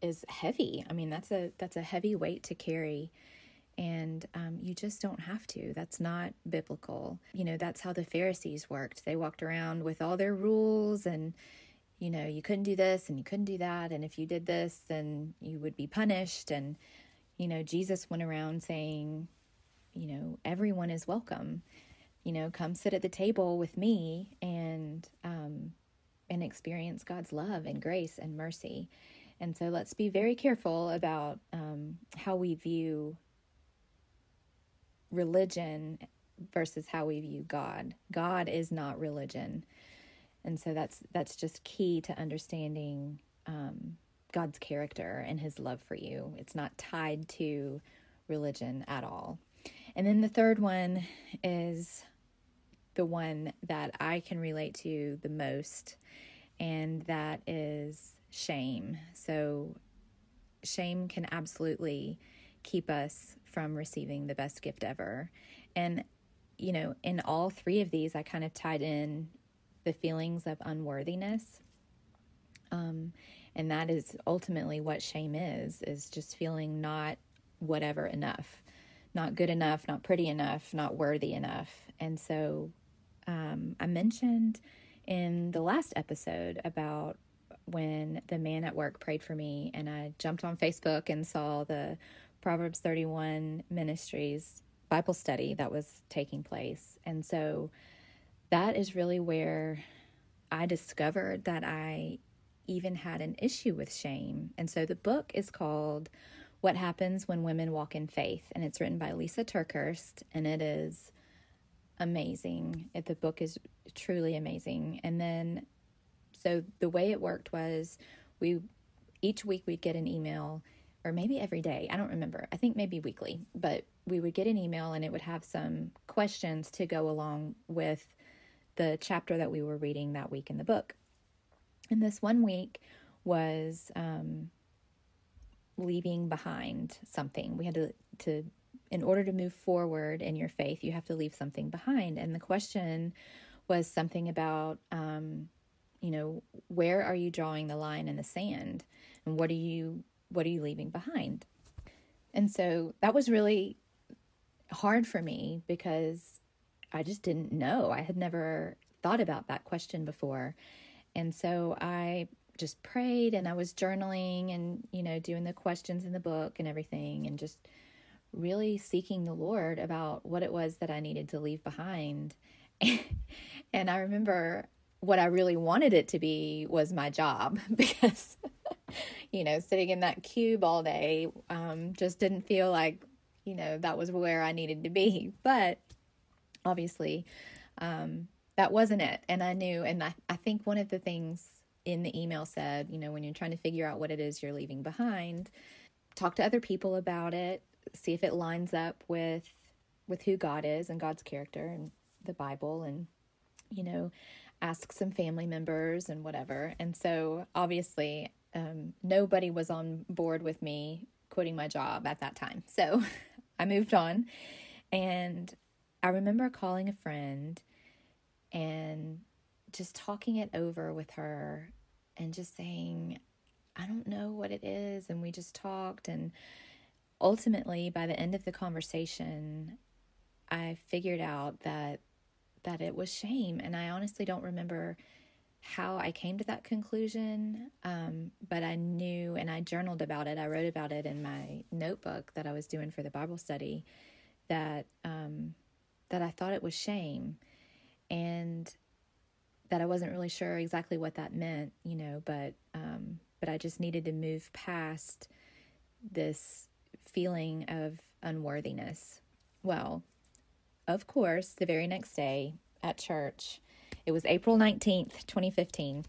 is 0.00 0.24
heavy. 0.28 0.84
I 0.88 0.92
mean, 0.92 1.10
that's 1.10 1.32
a 1.32 1.50
that's 1.58 1.76
a 1.76 1.82
heavy 1.82 2.14
weight 2.14 2.44
to 2.44 2.54
carry. 2.54 3.10
And 3.78 4.24
um, 4.34 4.58
you 4.62 4.72
just 4.72 5.02
don't 5.02 5.20
have 5.20 5.46
to. 5.48 5.74
That's 5.74 6.00
not 6.00 6.32
biblical. 6.48 7.18
You 7.34 7.44
know, 7.44 7.56
that's 7.58 7.80
how 7.80 7.92
the 7.92 8.04
Pharisees 8.04 8.70
worked. 8.70 9.04
They 9.04 9.16
walked 9.16 9.42
around 9.42 9.82
with 9.82 10.00
all 10.00 10.16
their 10.16 10.34
rules 10.34 11.04
and, 11.04 11.34
you 11.98 12.08
know, 12.08 12.26
you 12.26 12.40
couldn't 12.40 12.62
do 12.62 12.76
this 12.76 13.10
and 13.10 13.18
you 13.18 13.24
couldn't 13.24 13.44
do 13.44 13.58
that. 13.58 13.92
And 13.92 14.02
if 14.02 14.18
you 14.18 14.24
did 14.24 14.46
this, 14.46 14.80
then 14.88 15.34
you 15.40 15.58
would 15.58 15.76
be 15.76 15.86
punished. 15.86 16.50
And, 16.50 16.76
you 17.36 17.48
know, 17.48 17.62
Jesus 17.62 18.08
went 18.08 18.22
around 18.22 18.62
saying, 18.62 19.28
you 19.94 20.06
know, 20.06 20.38
everyone 20.44 20.90
is 20.90 21.06
welcome 21.06 21.62
you 22.26 22.32
know, 22.32 22.50
come 22.52 22.74
sit 22.74 22.92
at 22.92 23.02
the 23.02 23.08
table 23.08 23.56
with 23.56 23.76
me 23.76 24.36
and 24.42 25.08
um, 25.22 25.70
and 26.28 26.42
experience 26.42 27.04
God's 27.04 27.32
love 27.32 27.66
and 27.66 27.80
grace 27.80 28.18
and 28.18 28.36
mercy. 28.36 28.88
And 29.38 29.56
so 29.56 29.66
let's 29.66 29.94
be 29.94 30.08
very 30.08 30.34
careful 30.34 30.90
about 30.90 31.38
um, 31.52 31.98
how 32.16 32.34
we 32.34 32.56
view 32.56 33.16
religion 35.12 36.00
versus 36.52 36.86
how 36.88 37.04
we 37.04 37.20
view 37.20 37.44
God. 37.46 37.94
God 38.10 38.48
is 38.48 38.72
not 38.72 38.98
religion, 38.98 39.64
and 40.44 40.58
so 40.58 40.74
that's 40.74 41.04
that's 41.12 41.36
just 41.36 41.62
key 41.62 42.00
to 42.00 42.18
understanding 42.18 43.20
um, 43.46 43.98
God's 44.36 44.58
character 44.58 45.24
and 45.26 45.40
His 45.40 45.58
love 45.58 45.80
for 45.88 45.94
you. 45.94 46.34
It's 46.36 46.54
not 46.54 46.76
tied 46.76 47.26
to 47.30 47.80
religion 48.28 48.84
at 48.86 49.02
all. 49.02 49.38
And 49.96 50.06
then 50.06 50.20
the 50.20 50.28
third 50.28 50.58
one 50.58 51.06
is 51.42 52.04
the 52.96 53.06
one 53.06 53.54
that 53.66 53.92
I 53.98 54.20
can 54.20 54.38
relate 54.38 54.74
to 54.82 55.18
the 55.22 55.30
most, 55.30 55.96
and 56.60 57.00
that 57.06 57.40
is 57.46 58.12
shame. 58.30 58.98
So, 59.14 59.74
shame 60.62 61.08
can 61.08 61.26
absolutely 61.32 62.18
keep 62.62 62.90
us 62.90 63.36
from 63.46 63.74
receiving 63.74 64.26
the 64.26 64.34
best 64.34 64.60
gift 64.60 64.84
ever. 64.84 65.30
And, 65.74 66.04
you 66.58 66.72
know, 66.72 66.94
in 67.02 67.20
all 67.20 67.48
three 67.48 67.80
of 67.80 67.90
these, 67.90 68.14
I 68.14 68.22
kind 68.22 68.44
of 68.44 68.52
tied 68.52 68.82
in 68.82 69.28
the 69.84 69.94
feelings 69.94 70.42
of 70.46 70.58
unworthiness. 70.60 71.60
Um, 72.70 73.14
and 73.56 73.70
that 73.70 73.90
is 73.90 74.14
ultimately 74.26 74.80
what 74.80 75.02
shame 75.02 75.34
is, 75.34 75.82
is 75.82 76.10
just 76.10 76.36
feeling 76.36 76.80
not 76.80 77.16
whatever 77.58 78.06
enough, 78.06 78.62
not 79.14 79.34
good 79.34 79.48
enough, 79.48 79.88
not 79.88 80.02
pretty 80.02 80.28
enough, 80.28 80.72
not 80.74 80.94
worthy 80.94 81.32
enough. 81.32 81.70
And 81.98 82.20
so 82.20 82.70
um, 83.26 83.74
I 83.80 83.86
mentioned 83.86 84.60
in 85.06 85.50
the 85.52 85.62
last 85.62 85.94
episode 85.96 86.60
about 86.64 87.16
when 87.64 88.20
the 88.28 88.38
man 88.38 88.62
at 88.62 88.76
work 88.76 89.00
prayed 89.00 89.22
for 89.22 89.34
me, 89.34 89.70
and 89.74 89.88
I 89.88 90.12
jumped 90.18 90.44
on 90.44 90.56
Facebook 90.58 91.08
and 91.08 91.26
saw 91.26 91.64
the 91.64 91.96
Proverbs 92.42 92.78
31 92.80 93.64
Ministries 93.70 94.62
Bible 94.90 95.14
study 95.14 95.54
that 95.54 95.72
was 95.72 96.02
taking 96.10 96.42
place. 96.42 96.98
And 97.06 97.24
so 97.24 97.70
that 98.50 98.76
is 98.76 98.94
really 98.94 99.18
where 99.18 99.82
I 100.52 100.66
discovered 100.66 101.44
that 101.44 101.64
I 101.64 102.18
even 102.66 102.94
had 102.94 103.20
an 103.20 103.36
issue 103.38 103.74
with 103.74 103.92
shame. 103.94 104.50
And 104.58 104.68
so 104.68 104.86
the 104.86 104.94
book 104.94 105.32
is 105.34 105.50
called 105.50 106.08
What 106.60 106.76
Happens 106.76 107.28
When 107.28 107.42
Women 107.42 107.72
Walk 107.72 107.94
in 107.94 108.06
Faith, 108.06 108.44
and 108.52 108.64
it's 108.64 108.80
written 108.80 108.98
by 108.98 109.12
Lisa 109.12 109.44
TerKeurst, 109.44 110.22
and 110.32 110.46
it 110.46 110.60
is 110.60 111.12
amazing. 111.98 112.90
The 112.94 113.14
book 113.14 113.40
is 113.40 113.58
truly 113.94 114.36
amazing. 114.36 115.00
And 115.04 115.20
then, 115.20 115.66
so 116.32 116.62
the 116.80 116.88
way 116.88 117.10
it 117.10 117.20
worked 117.20 117.52
was 117.52 117.98
we 118.40 118.60
each 119.22 119.44
week 119.44 119.62
we'd 119.66 119.80
get 119.80 119.96
an 119.96 120.06
email, 120.06 120.62
or 121.04 121.12
maybe 121.12 121.40
every 121.40 121.60
day. 121.62 121.88
I 121.90 121.96
don't 121.96 122.10
remember. 122.10 122.48
I 122.52 122.56
think 122.56 122.76
maybe 122.76 123.00
weekly, 123.00 123.40
but 123.54 123.84
we 124.06 124.20
would 124.20 124.34
get 124.34 124.46
an 124.46 124.58
email 124.58 124.92
and 124.92 125.04
it 125.04 125.12
would 125.12 125.22
have 125.22 125.44
some 125.44 125.90
questions 126.06 126.70
to 126.72 126.86
go 126.86 127.08
along 127.08 127.54
with 127.68 128.06
the 128.76 128.98
chapter 129.00 129.38
that 129.38 129.50
we 129.50 129.62
were 129.62 129.76
reading 129.76 130.12
that 130.12 130.30
week 130.30 130.50
in 130.50 130.58
the 130.58 130.64
book. 130.64 130.94
And 131.90 132.02
this 132.02 132.20
one 132.20 132.42
week 132.42 132.80
was 133.24 133.90
um, 133.96 134.50
leaving 135.76 136.28
behind 136.28 136.98
something. 137.08 137.56
We 137.56 137.64
had 137.64 137.74
to 137.74 137.92
to 138.18 138.44
in 138.90 139.02
order 139.02 139.24
to 139.24 139.32
move 139.32 139.52
forward 139.52 140.22
in 140.22 140.36
your 140.36 140.48
faith, 140.48 140.84
you 140.84 140.92
have 140.92 141.04
to 141.06 141.14
leave 141.14 141.34
something 141.34 141.70
behind. 141.70 142.18
And 142.18 142.34
the 142.34 142.40
question 142.40 143.12
was 143.68 143.90
something 143.90 144.28
about, 144.28 144.78
um, 144.92 145.48
you 146.00 146.10
know, 146.10 146.42
where 146.68 147.02
are 147.02 147.14
you 147.14 147.30
drawing 147.30 147.66
the 147.66 147.76
line 147.76 148.06
in 148.06 148.16
the 148.16 148.24
sand, 148.24 148.84
and 149.24 149.38
what 149.38 149.50
are 149.50 149.54
you 149.54 150.02
what 150.30 150.46
are 150.46 150.50
you 150.50 150.62
leaving 150.62 150.90
behind? 150.90 151.46
And 152.34 152.50
so 152.50 152.94
that 153.00 153.14
was 153.14 153.28
really 153.28 153.76
hard 154.70 155.06
for 155.06 155.22
me 155.22 155.62
because 155.66 156.40
I 156.92 157.02
just 157.02 157.22
didn't 157.22 157.52
know. 157.52 157.90
I 157.90 158.00
had 158.02 158.16
never 158.16 158.76
thought 159.02 159.20
about 159.20 159.48
that 159.48 159.64
question 159.64 160.04
before. 160.04 160.54
And 161.16 161.34
so 161.34 161.76
I 161.80 162.28
just 162.58 162.82
prayed 162.82 163.34
and 163.34 163.48
I 163.48 163.54
was 163.54 163.72
journaling 163.72 164.54
and, 164.54 164.86
you 164.92 165.02
know, 165.02 165.18
doing 165.18 165.44
the 165.44 165.52
questions 165.54 166.04
in 166.04 166.12
the 166.12 166.20
book 166.20 166.56
and 166.58 166.68
everything 166.68 167.26
and 167.26 167.38
just 167.38 167.58
really 168.34 168.76
seeking 168.76 169.24
the 169.24 169.32
Lord 169.32 169.78
about 169.78 170.26
what 170.26 170.42
it 170.42 170.52
was 170.52 170.76
that 170.76 170.90
I 170.90 171.00
needed 171.00 171.30
to 171.30 171.40
leave 171.40 171.64
behind. 171.64 172.34
and 173.72 173.90
I 173.90 174.00
remember 174.00 174.68
what 175.00 175.18
I 175.18 175.24
really 175.26 175.56
wanted 175.56 175.94
it 175.94 176.08
to 176.08 176.18
be 176.18 176.66
was 176.68 176.92
my 176.92 177.08
job 177.08 177.58
because, 177.74 178.36
you 179.32 179.42
know, 179.42 179.58
sitting 179.58 179.88
in 179.88 180.00
that 180.00 180.22
cube 180.22 180.62
all 180.62 180.82
day 180.82 181.28
um, 181.48 181.94
just 181.94 182.18
didn't 182.18 182.46
feel 182.46 182.70
like, 182.70 183.02
you 183.46 183.54
know, 183.54 183.78
that 183.78 183.96
was 183.96 184.12
where 184.12 184.42
I 184.42 184.52
needed 184.52 184.84
to 184.84 184.90
be. 184.90 185.32
But 185.42 185.78
obviously, 186.66 187.24
um, 187.78 188.28
that 188.56 188.72
wasn't 188.72 189.02
it. 189.02 189.20
And 189.28 189.42
I 189.42 189.52
knew, 189.52 189.82
and 189.84 190.02
I, 190.02 190.14
I 190.28 190.36
think 190.36 190.62
one 190.64 190.78
of 190.78 190.88
the 190.88 190.98
things 190.98 191.46
in 191.84 192.02
the 192.02 192.20
email 192.20 192.46
said, 192.46 192.88
you 192.90 192.98
know, 192.98 193.12
when 193.12 193.22
you're 193.22 193.34
trying 193.34 193.52
to 193.52 193.56
figure 193.56 193.86
out 193.86 194.00
what 194.00 194.10
it 194.10 194.18
is 194.18 194.42
you're 194.42 194.52
leaving 194.52 194.82
behind, 194.82 195.50
talk 196.14 196.34
to 196.36 196.44
other 196.44 196.60
people 196.60 196.96
about 196.96 197.34
it 197.34 197.62
see 197.94 198.12
if 198.14 198.22
it 198.22 198.34
lines 198.34 198.74
up 198.74 199.02
with 199.08 199.44
with 200.08 200.22
who 200.22 200.36
God 200.36 200.64
is 200.64 200.88
and 200.88 201.00
God's 201.00 201.22
character 201.22 201.66
and 201.66 201.90
the 202.24 202.32
Bible 202.32 202.82
and 202.82 203.06
you 203.70 203.84
know 203.84 204.10
ask 204.62 204.92
some 204.92 205.10
family 205.10 205.46
members 205.46 206.08
and 206.08 206.24
whatever. 206.24 206.74
And 206.78 206.96
so 206.96 207.46
obviously 207.54 208.30
um, 208.54 208.94
nobody 209.02 209.50
was 209.50 209.68
on 209.68 210.06
board 210.08 210.42
with 210.42 210.62
me 210.62 211.06
quitting 211.28 211.54
my 211.54 211.68
job 211.68 212.06
at 212.06 212.20
that 212.20 212.36
time. 212.36 212.62
So 212.66 213.02
I 213.58 213.66
moved 213.66 213.92
on. 213.92 214.26
And 214.90 215.54
I 216.02 216.08
remember 216.08 216.48
calling 216.48 216.88
a 216.88 216.94
friend 216.94 217.60
and 218.56 219.20
just 219.72 219.94
talking 219.94 220.36
it 220.36 220.50
over 220.54 220.92
with 220.92 221.10
her 221.12 221.70
and 222.16 222.32
just 222.32 222.56
saying 222.56 223.18
I 223.76 223.86
don't 223.86 224.06
know 224.06 224.32
what 224.32 224.50
it 224.50 224.64
is 224.64 225.06
and 225.10 225.20
we 225.20 225.30
just 225.30 225.54
talked 225.54 226.08
and 226.08 226.32
ultimately, 227.20 227.90
by 227.90 228.06
the 228.06 228.18
end 228.18 228.34
of 228.34 228.44
the 228.44 228.52
conversation, 228.52 229.78
I 230.50 230.76
figured 230.88 231.20
out 231.20 231.60
that 231.60 232.00
that 232.64 232.80
it 232.80 232.96
was 232.96 233.12
shame, 233.12 233.60
and 233.62 233.76
I 233.76 233.90
honestly 233.90 234.24
don't 234.24 234.42
remember 234.42 234.96
how 235.60 235.96
I 235.96 236.12
came 236.12 236.38
to 236.38 236.44
that 236.44 236.64
conclusion. 236.64 237.70
Um, 237.84 238.32
but 238.48 238.62
I 238.62 238.74
knew, 238.74 239.36
and 239.36 239.50
I 239.50 239.60
journaled 239.60 240.02
about 240.02 240.26
it. 240.26 240.38
I 240.38 240.46
wrote 240.46 240.66
about 240.66 240.92
it 240.92 241.06
in 241.06 241.22
my 241.22 241.62
notebook 241.70 242.32
that 242.34 242.46
I 242.46 242.52
was 242.52 242.66
doing 242.66 242.90
for 242.90 243.02
the 243.02 243.10
Bible 243.10 243.38
study. 243.38 243.84
That 244.48 244.86
um, 245.04 245.54
that 246.10 246.22
I 246.22 246.30
thought 246.30 246.52
it 246.52 246.62
was 246.62 246.74
shame, 246.74 247.36
and 248.10 248.72
that 249.70 249.80
I 249.80 249.86
wasn't 249.86 250.12
really 250.12 250.28
sure 250.28 250.58
exactly 250.58 250.96
what 250.98 251.14
that 251.16 251.34
meant, 251.34 251.72
you 251.84 251.96
know. 251.96 252.22
But 252.24 252.54
um, 252.74 253.20
but 253.40 253.48
I 253.48 253.58
just 253.58 253.80
needed 253.80 254.04
to 254.06 254.12
move 254.12 254.50
past 254.52 255.28
this 256.12 256.68
feeling 257.02 257.64
of 257.68 257.98
unworthiness. 258.22 259.20
Well, 259.62 260.02
of 260.86 261.06
course, 261.06 261.48
the 261.50 261.66
very 261.66 261.86
next 261.86 262.12
day 262.14 262.54
at 262.82 262.98
church, 262.98 263.60
It 264.04 264.12
was 264.12 264.24
April 264.24 264.56
19th, 264.56 265.26
2015. 265.26 266.04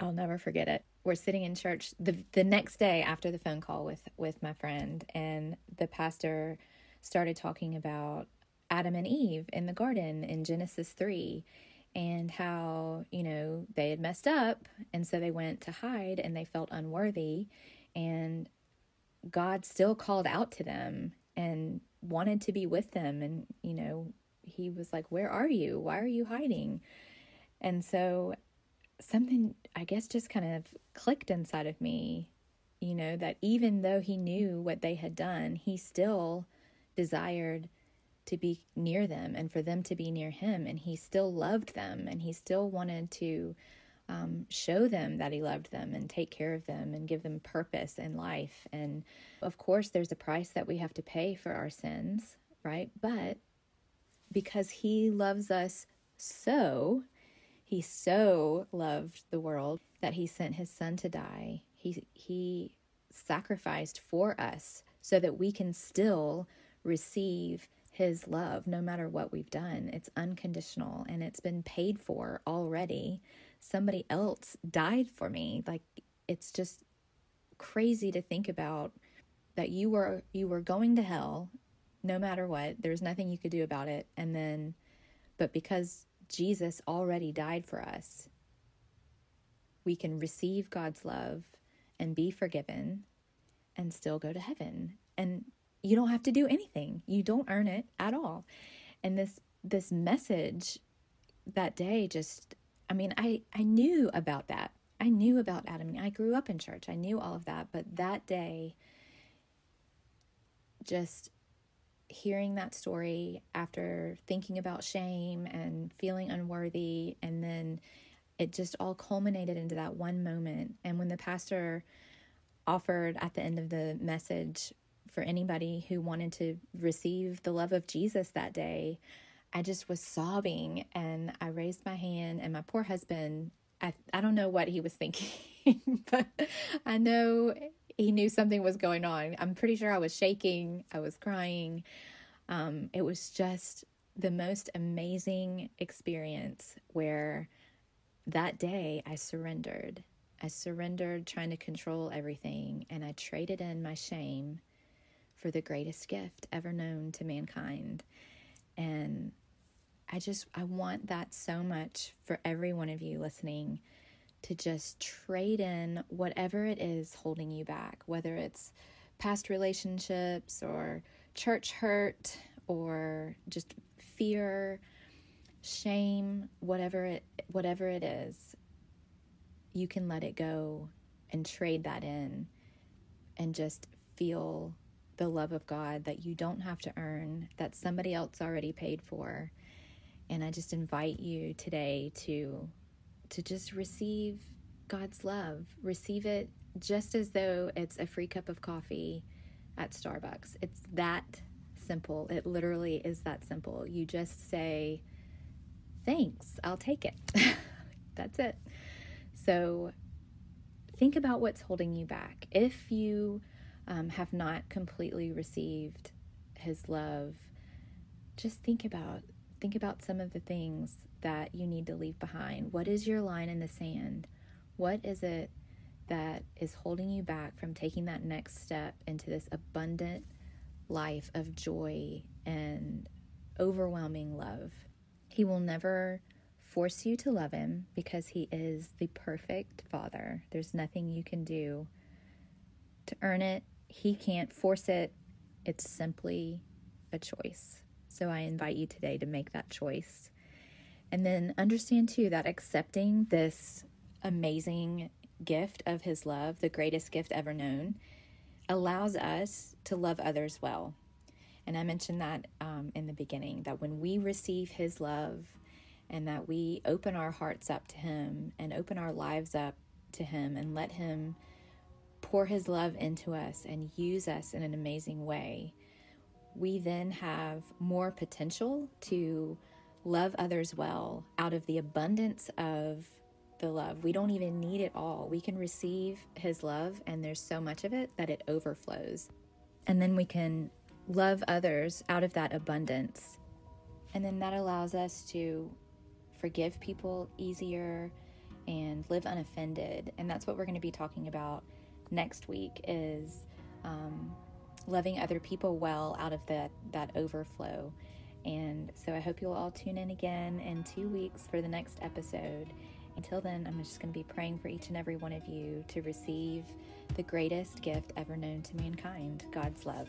I'll 0.00 0.12
never 0.12 0.38
forget 0.38 0.68
it. 0.68 0.84
We're 1.04 1.16
sitting 1.16 1.42
in 1.42 1.54
church 1.54 1.92
the 1.98 2.16
the 2.32 2.44
next 2.44 2.76
day 2.78 3.02
after 3.02 3.30
the 3.30 3.38
phone 3.38 3.60
call 3.60 3.84
with 3.84 4.02
with 4.16 4.42
my 4.42 4.52
friend 4.52 5.04
and 5.14 5.56
the 5.78 5.86
pastor 5.88 6.58
started 7.00 7.36
talking 7.36 7.74
about 7.76 8.26
Adam 8.70 8.94
and 8.94 9.06
Eve 9.06 9.46
in 9.52 9.66
the 9.66 9.72
garden 9.72 10.24
in 10.24 10.44
Genesis 10.44 10.90
3 10.90 11.44
and 11.94 12.30
how, 12.30 13.04
you 13.10 13.22
know, 13.22 13.66
they 13.74 13.90
had 13.90 14.00
messed 14.00 14.26
up 14.26 14.68
and 14.92 15.06
so 15.06 15.18
they 15.18 15.30
went 15.30 15.60
to 15.62 15.70
hide 15.70 16.20
and 16.20 16.36
they 16.36 16.44
felt 16.44 16.68
unworthy 16.70 17.46
and 17.96 18.48
God 19.30 19.64
still 19.64 19.94
called 19.94 20.26
out 20.26 20.52
to 20.52 20.64
them 20.64 21.12
and 21.36 21.80
wanted 22.02 22.40
to 22.42 22.52
be 22.52 22.66
with 22.66 22.90
them 22.92 23.22
and, 23.22 23.46
you 23.62 23.74
know, 23.74 24.06
he 24.42 24.70
was 24.70 24.92
like, 24.92 25.06
"Where 25.10 25.30
are 25.30 25.48
you? 25.48 25.78
Why 25.78 25.98
are 25.98 26.06
you 26.06 26.24
hiding?" 26.24 26.80
And 27.60 27.84
so 27.84 28.34
something 29.00 29.54
I 29.76 29.84
guess 29.84 30.08
just 30.08 30.30
kind 30.30 30.56
of 30.56 30.64
clicked 30.94 31.30
inside 31.30 31.66
of 31.66 31.80
me, 31.80 32.28
you 32.80 32.94
know, 32.94 33.16
that 33.16 33.36
even 33.42 33.82
though 33.82 34.00
he 34.00 34.16
knew 34.16 34.60
what 34.60 34.82
they 34.82 34.94
had 34.94 35.14
done, 35.14 35.56
he 35.56 35.76
still 35.76 36.46
desired 36.96 37.68
to 38.28 38.36
be 38.36 38.60
near 38.76 39.06
them 39.06 39.34
and 39.34 39.50
for 39.50 39.62
them 39.62 39.82
to 39.84 39.94
be 39.94 40.10
near 40.10 40.30
him. 40.30 40.66
And 40.66 40.78
he 40.78 40.96
still 40.96 41.32
loved 41.32 41.74
them 41.74 42.06
and 42.08 42.22
he 42.22 42.32
still 42.32 42.70
wanted 42.70 43.10
to 43.12 43.54
um, 44.08 44.46
show 44.48 44.88
them 44.88 45.18
that 45.18 45.32
he 45.32 45.42
loved 45.42 45.70
them 45.70 45.94
and 45.94 46.08
take 46.08 46.30
care 46.30 46.54
of 46.54 46.64
them 46.66 46.94
and 46.94 47.08
give 47.08 47.22
them 47.22 47.40
purpose 47.40 47.98
in 47.98 48.16
life. 48.16 48.66
And 48.72 49.04
of 49.42 49.58
course, 49.58 49.90
there's 49.90 50.12
a 50.12 50.16
price 50.16 50.50
that 50.50 50.66
we 50.66 50.78
have 50.78 50.94
to 50.94 51.02
pay 51.02 51.34
for 51.34 51.52
our 51.52 51.68
sins, 51.70 52.36
right? 52.64 52.90
But 53.00 53.36
because 54.32 54.70
he 54.70 55.10
loves 55.10 55.50
us 55.50 55.86
so, 56.16 57.02
he 57.64 57.82
so 57.82 58.66
loved 58.72 59.24
the 59.30 59.40
world 59.40 59.80
that 60.00 60.14
he 60.14 60.26
sent 60.26 60.54
his 60.54 60.70
son 60.70 60.96
to 60.96 61.08
die. 61.08 61.62
He 61.74 62.02
he 62.12 62.72
sacrificed 63.10 64.00
for 64.00 64.38
us 64.40 64.82
so 65.00 65.20
that 65.20 65.38
we 65.38 65.52
can 65.52 65.72
still 65.72 66.46
receive 66.84 67.68
his 67.98 68.28
love 68.28 68.64
no 68.68 68.80
matter 68.80 69.08
what 69.08 69.32
we've 69.32 69.50
done. 69.50 69.90
It's 69.92 70.08
unconditional 70.16 71.04
and 71.08 71.20
it's 71.20 71.40
been 71.40 71.64
paid 71.64 71.98
for 71.98 72.40
already. 72.46 73.20
Somebody 73.58 74.06
else 74.08 74.56
died 74.70 75.08
for 75.10 75.28
me. 75.28 75.64
Like 75.66 75.82
it's 76.28 76.52
just 76.52 76.84
crazy 77.58 78.12
to 78.12 78.22
think 78.22 78.48
about 78.48 78.92
that 79.56 79.70
you 79.70 79.90
were 79.90 80.22
you 80.32 80.46
were 80.46 80.60
going 80.60 80.94
to 80.94 81.02
hell 81.02 81.50
no 82.04 82.20
matter 82.20 82.46
what. 82.46 82.76
There's 82.80 83.02
nothing 83.02 83.32
you 83.32 83.38
could 83.38 83.50
do 83.50 83.64
about 83.64 83.88
it. 83.88 84.06
And 84.16 84.32
then 84.32 84.74
but 85.36 85.52
because 85.52 86.06
Jesus 86.28 86.80
already 86.86 87.32
died 87.32 87.66
for 87.66 87.82
us, 87.82 88.28
we 89.84 89.96
can 89.96 90.20
receive 90.20 90.70
God's 90.70 91.04
love 91.04 91.42
and 91.98 92.14
be 92.14 92.30
forgiven 92.30 93.02
and 93.74 93.92
still 93.92 94.20
go 94.20 94.32
to 94.32 94.38
heaven. 94.38 94.98
And 95.16 95.46
you 95.88 95.96
don't 95.96 96.10
have 96.10 96.22
to 96.24 96.32
do 96.32 96.46
anything. 96.46 97.02
You 97.06 97.22
don't 97.22 97.48
earn 97.50 97.66
it 97.66 97.86
at 97.98 98.12
all. 98.12 98.44
And 99.02 99.18
this 99.18 99.40
this 99.64 99.90
message 99.90 100.78
that 101.54 101.74
day 101.74 102.06
just 102.06 102.54
I 102.90 102.94
mean, 102.94 103.14
I 103.16 103.42
I 103.54 103.62
knew 103.62 104.10
about 104.12 104.48
that. 104.48 104.72
I 105.00 105.08
knew 105.08 105.38
about 105.38 105.64
Adam. 105.66 105.96
I 106.00 106.10
grew 106.10 106.34
up 106.34 106.50
in 106.50 106.58
church. 106.58 106.88
I 106.88 106.94
knew 106.94 107.20
all 107.20 107.34
of 107.34 107.44
that, 107.46 107.68
but 107.72 107.84
that 107.96 108.26
day 108.26 108.74
just 110.84 111.30
hearing 112.08 112.54
that 112.54 112.74
story 112.74 113.42
after 113.54 114.18
thinking 114.26 114.58
about 114.58 114.82
shame 114.82 115.46
and 115.46 115.92
feeling 115.92 116.30
unworthy 116.30 117.16
and 117.22 117.44
then 117.44 117.78
it 118.38 118.50
just 118.50 118.74
all 118.80 118.94
culminated 118.94 119.58
into 119.58 119.74
that 119.74 119.94
one 119.94 120.24
moment 120.24 120.74
and 120.84 120.98
when 120.98 121.08
the 121.08 121.18
pastor 121.18 121.84
offered 122.66 123.18
at 123.20 123.34
the 123.34 123.42
end 123.42 123.58
of 123.58 123.68
the 123.68 123.98
message 124.00 124.72
for 125.10 125.22
anybody 125.22 125.86
who 125.88 126.00
wanted 126.00 126.32
to 126.34 126.58
receive 126.78 127.42
the 127.42 127.52
love 127.52 127.72
of 127.72 127.86
Jesus 127.86 128.30
that 128.30 128.52
day 128.52 128.98
I 129.52 129.62
just 129.62 129.88
was 129.88 130.00
sobbing 130.00 130.84
and 130.92 131.32
I 131.40 131.48
raised 131.48 131.84
my 131.86 131.94
hand 131.96 132.40
and 132.42 132.52
my 132.52 132.62
poor 132.62 132.82
husband 132.82 133.50
I 133.80 133.94
I 134.12 134.20
don't 134.20 134.34
know 134.34 134.48
what 134.48 134.68
he 134.68 134.80
was 134.80 134.92
thinking 134.94 136.02
but 136.10 136.26
I 136.86 136.98
know 136.98 137.54
he 137.98 138.12
knew 138.12 138.28
something 138.28 138.62
was 138.62 138.76
going 138.76 139.04
on. 139.04 139.34
I'm 139.40 139.54
pretty 139.56 139.74
sure 139.74 139.92
I 139.92 139.98
was 139.98 140.16
shaking, 140.16 140.84
I 140.92 141.00
was 141.00 141.16
crying. 141.16 141.82
Um, 142.48 142.90
it 142.94 143.02
was 143.02 143.30
just 143.30 143.84
the 144.16 144.30
most 144.30 144.70
amazing 144.74 145.68
experience 145.78 146.76
where 146.92 147.48
that 148.28 148.58
day 148.58 149.02
I 149.04 149.16
surrendered. 149.16 150.04
I 150.40 150.46
surrendered 150.46 151.26
trying 151.26 151.50
to 151.50 151.56
control 151.56 152.10
everything 152.14 152.86
and 152.88 153.04
I 153.04 153.12
traded 153.12 153.60
in 153.60 153.82
my 153.82 153.94
shame 153.94 154.60
for 155.38 155.50
the 155.50 155.60
greatest 155.60 156.08
gift 156.08 156.46
ever 156.52 156.72
known 156.72 157.12
to 157.12 157.24
mankind. 157.24 158.02
And 158.76 159.32
I 160.10 160.18
just, 160.18 160.46
I 160.54 160.64
want 160.64 161.08
that 161.08 161.34
so 161.34 161.62
much 161.62 162.14
for 162.24 162.38
every 162.44 162.72
one 162.72 162.88
of 162.88 163.02
you 163.02 163.18
listening 163.18 163.80
to 164.42 164.54
just 164.54 165.00
trade 165.00 165.60
in 165.60 166.02
whatever 166.08 166.64
it 166.64 166.80
is 166.80 167.14
holding 167.14 167.50
you 167.50 167.64
back, 167.64 168.02
whether 168.06 168.36
it's 168.36 168.72
past 169.18 169.48
relationships 169.48 170.62
or 170.62 171.02
church 171.34 171.72
hurt 171.72 172.38
or 172.66 173.36
just 173.48 173.74
fear, 173.98 174.80
shame, 175.62 176.48
whatever 176.60 177.04
it 177.04 177.24
whatever 177.52 177.88
it 177.88 178.04
is. 178.04 178.56
You 179.72 179.88
can 179.88 180.08
let 180.08 180.24
it 180.24 180.36
go 180.36 180.88
and 181.30 181.44
trade 181.44 181.84
that 181.84 182.04
in 182.04 182.46
and 183.36 183.54
just 183.54 183.86
feel 184.16 184.72
the 185.18 185.28
love 185.28 185.52
of 185.52 185.66
God 185.66 186.04
that 186.04 186.24
you 186.24 186.34
don't 186.34 186.60
have 186.60 186.78
to 186.78 186.92
earn, 186.96 187.48
that 187.58 187.74
somebody 187.74 188.14
else 188.14 188.40
already 188.40 188.72
paid 188.72 189.02
for. 189.02 189.50
And 190.30 190.42
I 190.42 190.50
just 190.50 190.72
invite 190.72 191.20
you 191.20 191.54
today 191.54 192.12
to 192.16 192.68
to 193.30 193.42
just 193.42 193.72
receive 193.72 194.38
God's 194.88 195.22
love. 195.22 195.66
Receive 195.82 196.24
it 196.24 196.48
just 196.78 197.14
as 197.14 197.30
though 197.30 197.70
it's 197.76 197.98
a 197.98 198.06
free 198.06 198.26
cup 198.26 198.48
of 198.48 198.62
coffee 198.62 199.22
at 199.76 199.90
Starbucks. 199.90 200.56
It's 200.62 200.80
that 200.94 201.42
simple. 201.86 202.26
It 202.30 202.46
literally 202.46 203.02
is 203.04 203.20
that 203.20 203.44
simple. 203.44 203.86
You 203.86 204.06
just 204.06 204.48
say, 204.50 205.02
Thanks, 206.06 206.58
I'll 206.64 206.78
take 206.78 207.04
it. 207.04 207.14
That's 208.14 208.38
it. 208.38 208.56
So 209.44 209.92
think 210.96 211.16
about 211.16 211.40
what's 211.40 211.60
holding 211.60 211.94
you 211.94 212.06
back. 212.06 212.46
If 212.50 212.90
you 212.90 213.42
um, 213.88 214.10
have 214.10 214.32
not 214.32 214.68
completely 214.68 215.32
received 215.32 216.12
His 216.54 216.88
love, 216.88 217.34
just 218.36 218.62
think 218.62 218.84
about 218.84 219.22
think 219.60 219.74
about 219.74 220.04
some 220.04 220.20
of 220.20 220.32
the 220.32 220.40
things 220.40 220.94
that 221.22 221.52
you 221.52 221.66
need 221.66 221.86
to 221.86 221.96
leave 221.96 222.18
behind. 222.20 222.72
What 222.72 222.86
is 222.86 223.08
your 223.08 223.20
line 223.20 223.48
in 223.48 223.58
the 223.58 223.66
sand? 223.66 224.28
What 224.76 225.00
is 225.02 225.24
it 225.24 225.50
that 226.06 226.44
is 226.60 226.74
holding 226.74 227.10
you 227.10 227.22
back 227.24 227.58
from 227.58 227.74
taking 227.74 228.04
that 228.04 228.22
next 228.22 228.62
step 228.62 228.94
into 229.06 229.28
this 229.28 229.48
abundant 229.50 230.24
life 230.88 231.30
of 231.34 231.56
joy 231.56 232.22
and 232.46 233.08
overwhelming 233.58 234.36
love? 234.36 234.72
He 235.26 235.44
will 235.44 235.60
never 235.60 236.20
force 236.62 237.04
you 237.04 237.16
to 237.16 237.32
love 237.32 237.50
him 237.50 237.86
because 237.96 238.28
he 238.28 238.48
is 238.52 238.90
the 238.98 239.08
perfect 239.08 239.82
father. 239.90 240.44
There's 240.50 240.74
nothing 240.74 241.10
you 241.10 241.24
can 241.24 241.42
do 241.42 241.88
to 243.06 243.16
earn 243.22 243.42
it. 243.42 243.64
He 243.88 244.14
can't 244.14 244.52
force 244.52 244.88
it. 244.88 245.12
It's 245.64 245.88
simply 245.88 246.60
a 247.12 247.18
choice. 247.18 247.82
So 248.08 248.28
I 248.28 248.40
invite 248.40 248.76
you 248.76 248.86
today 248.86 249.18
to 249.18 249.26
make 249.26 249.52
that 249.52 249.70
choice. 249.70 250.30
And 251.10 251.24
then 251.24 251.54
understand 251.56 252.08
too 252.10 252.30
that 252.30 252.46
accepting 252.46 253.26
this 253.30 253.84
amazing 254.22 255.10
gift 255.44 255.82
of 255.86 256.02
His 256.02 256.26
love, 256.26 256.60
the 256.60 256.68
greatest 256.68 257.10
gift 257.10 257.32
ever 257.32 257.54
known, 257.54 257.94
allows 258.68 259.16
us 259.16 259.74
to 259.84 259.96
love 259.96 260.20
others 260.20 260.58
well. 260.60 260.94
And 261.66 261.76
I 261.76 261.82
mentioned 261.82 262.20
that 262.20 262.46
um, 262.60 262.92
in 262.94 263.06
the 263.06 263.12
beginning 263.12 263.62
that 263.64 263.80
when 263.80 264.00
we 264.00 264.18
receive 264.18 264.70
His 264.70 265.00
love 265.00 265.44
and 266.10 266.26
that 266.28 266.48
we 266.48 266.82
open 266.84 267.14
our 267.14 267.30
hearts 267.30 267.70
up 267.70 267.86
to 267.88 267.96
Him 267.96 268.52
and 268.58 268.72
open 268.72 268.98
our 268.98 269.12
lives 269.12 269.54
up 269.54 269.74
to 270.12 270.24
Him 270.24 270.56
and 270.56 270.74
let 270.74 270.92
Him 270.92 271.36
pour 272.20 272.46
His 272.46 272.68
love 272.68 272.94
into 272.98 273.34
us 273.34 273.64
and 273.68 273.90
use 273.96 274.28
us 274.28 274.54
in 274.54 274.62
an 274.62 274.74
amazing 274.74 275.24
way, 275.24 275.72
we 276.54 276.78
then 276.78 277.10
have 277.10 277.62
more 277.78 278.10
potential 278.10 278.88
to 279.02 279.56
love 280.04 280.34
others 280.38 280.74
well 280.74 281.24
out 281.38 281.52
of 281.52 281.64
the 281.66 281.78
abundance 281.78 282.50
of 282.58 283.06
the 283.60 283.68
love. 283.68 284.04
We 284.04 284.12
don't 284.12 284.30
even 284.30 284.60
need 284.60 284.80
it 284.80 284.92
all. 284.94 285.28
We 285.30 285.40
can 285.40 285.58
receive 285.58 286.18
His 286.34 286.62
love, 286.62 287.00
and 287.06 287.22
there's 287.24 287.40
so 287.40 287.60
much 287.60 287.84
of 287.84 287.92
it 287.92 288.10
that 288.16 288.30
it 288.30 288.42
overflows. 288.48 289.28
And 289.86 290.00
then 290.00 290.14
we 290.16 290.24
can 290.24 290.70
love 291.08 291.42
others 291.48 292.02
out 292.08 292.22
of 292.22 292.32
that 292.34 292.52
abundance. 292.52 293.38
And 294.14 294.24
then 294.24 294.38
that 294.38 294.52
allows 294.52 294.94
us 294.94 295.22
to 295.30 295.70
forgive 296.40 296.78
people 296.80 297.28
easier 297.36 298.10
and 298.66 299.04
live 299.08 299.26
unoffended. 299.26 300.12
And 300.18 300.30
that's 300.30 300.46
what 300.46 300.56
we're 300.56 300.66
going 300.66 300.74
to 300.74 300.80
be 300.80 300.90
talking 300.90 301.28
about 301.28 301.62
next 302.10 302.48
week 302.48 302.80
is 302.86 303.46
um, 303.84 304.30
loving 304.86 305.18
other 305.20 305.40
people 305.40 305.78
well 305.78 306.16
out 306.18 306.32
of 306.32 306.40
that, 306.46 306.70
that 306.92 307.10
overflow. 307.14 307.92
And 308.44 308.92
so 308.94 309.12
I 309.12 309.20
hope 309.20 309.42
you'll 309.42 309.52
all 309.52 309.70
tune 309.70 309.98
in 309.98 310.10
again 310.10 310.60
in 310.60 310.84
two 310.84 311.08
weeks 311.08 311.46
for 311.50 311.60
the 311.60 311.68
next 311.68 311.98
episode. 312.02 312.68
Until 313.16 313.40
then, 313.40 313.66
I'm 313.66 313.78
just 313.82 314.00
going 314.00 314.12
to 314.12 314.18
be 314.18 314.24
praying 314.24 314.58
for 314.58 314.68
each 314.68 314.88
and 314.88 314.96
every 314.96 315.16
one 315.16 315.32
of 315.32 315.46
you 315.46 315.84
to 315.88 316.02
receive 316.02 316.64
the 317.16 317.22
greatest 317.24 317.82
gift 317.82 318.12
ever 318.16 318.36
known 318.36 318.62
to 318.62 318.76
mankind 318.76 319.44
God's 319.52 319.84
love. 319.84 320.08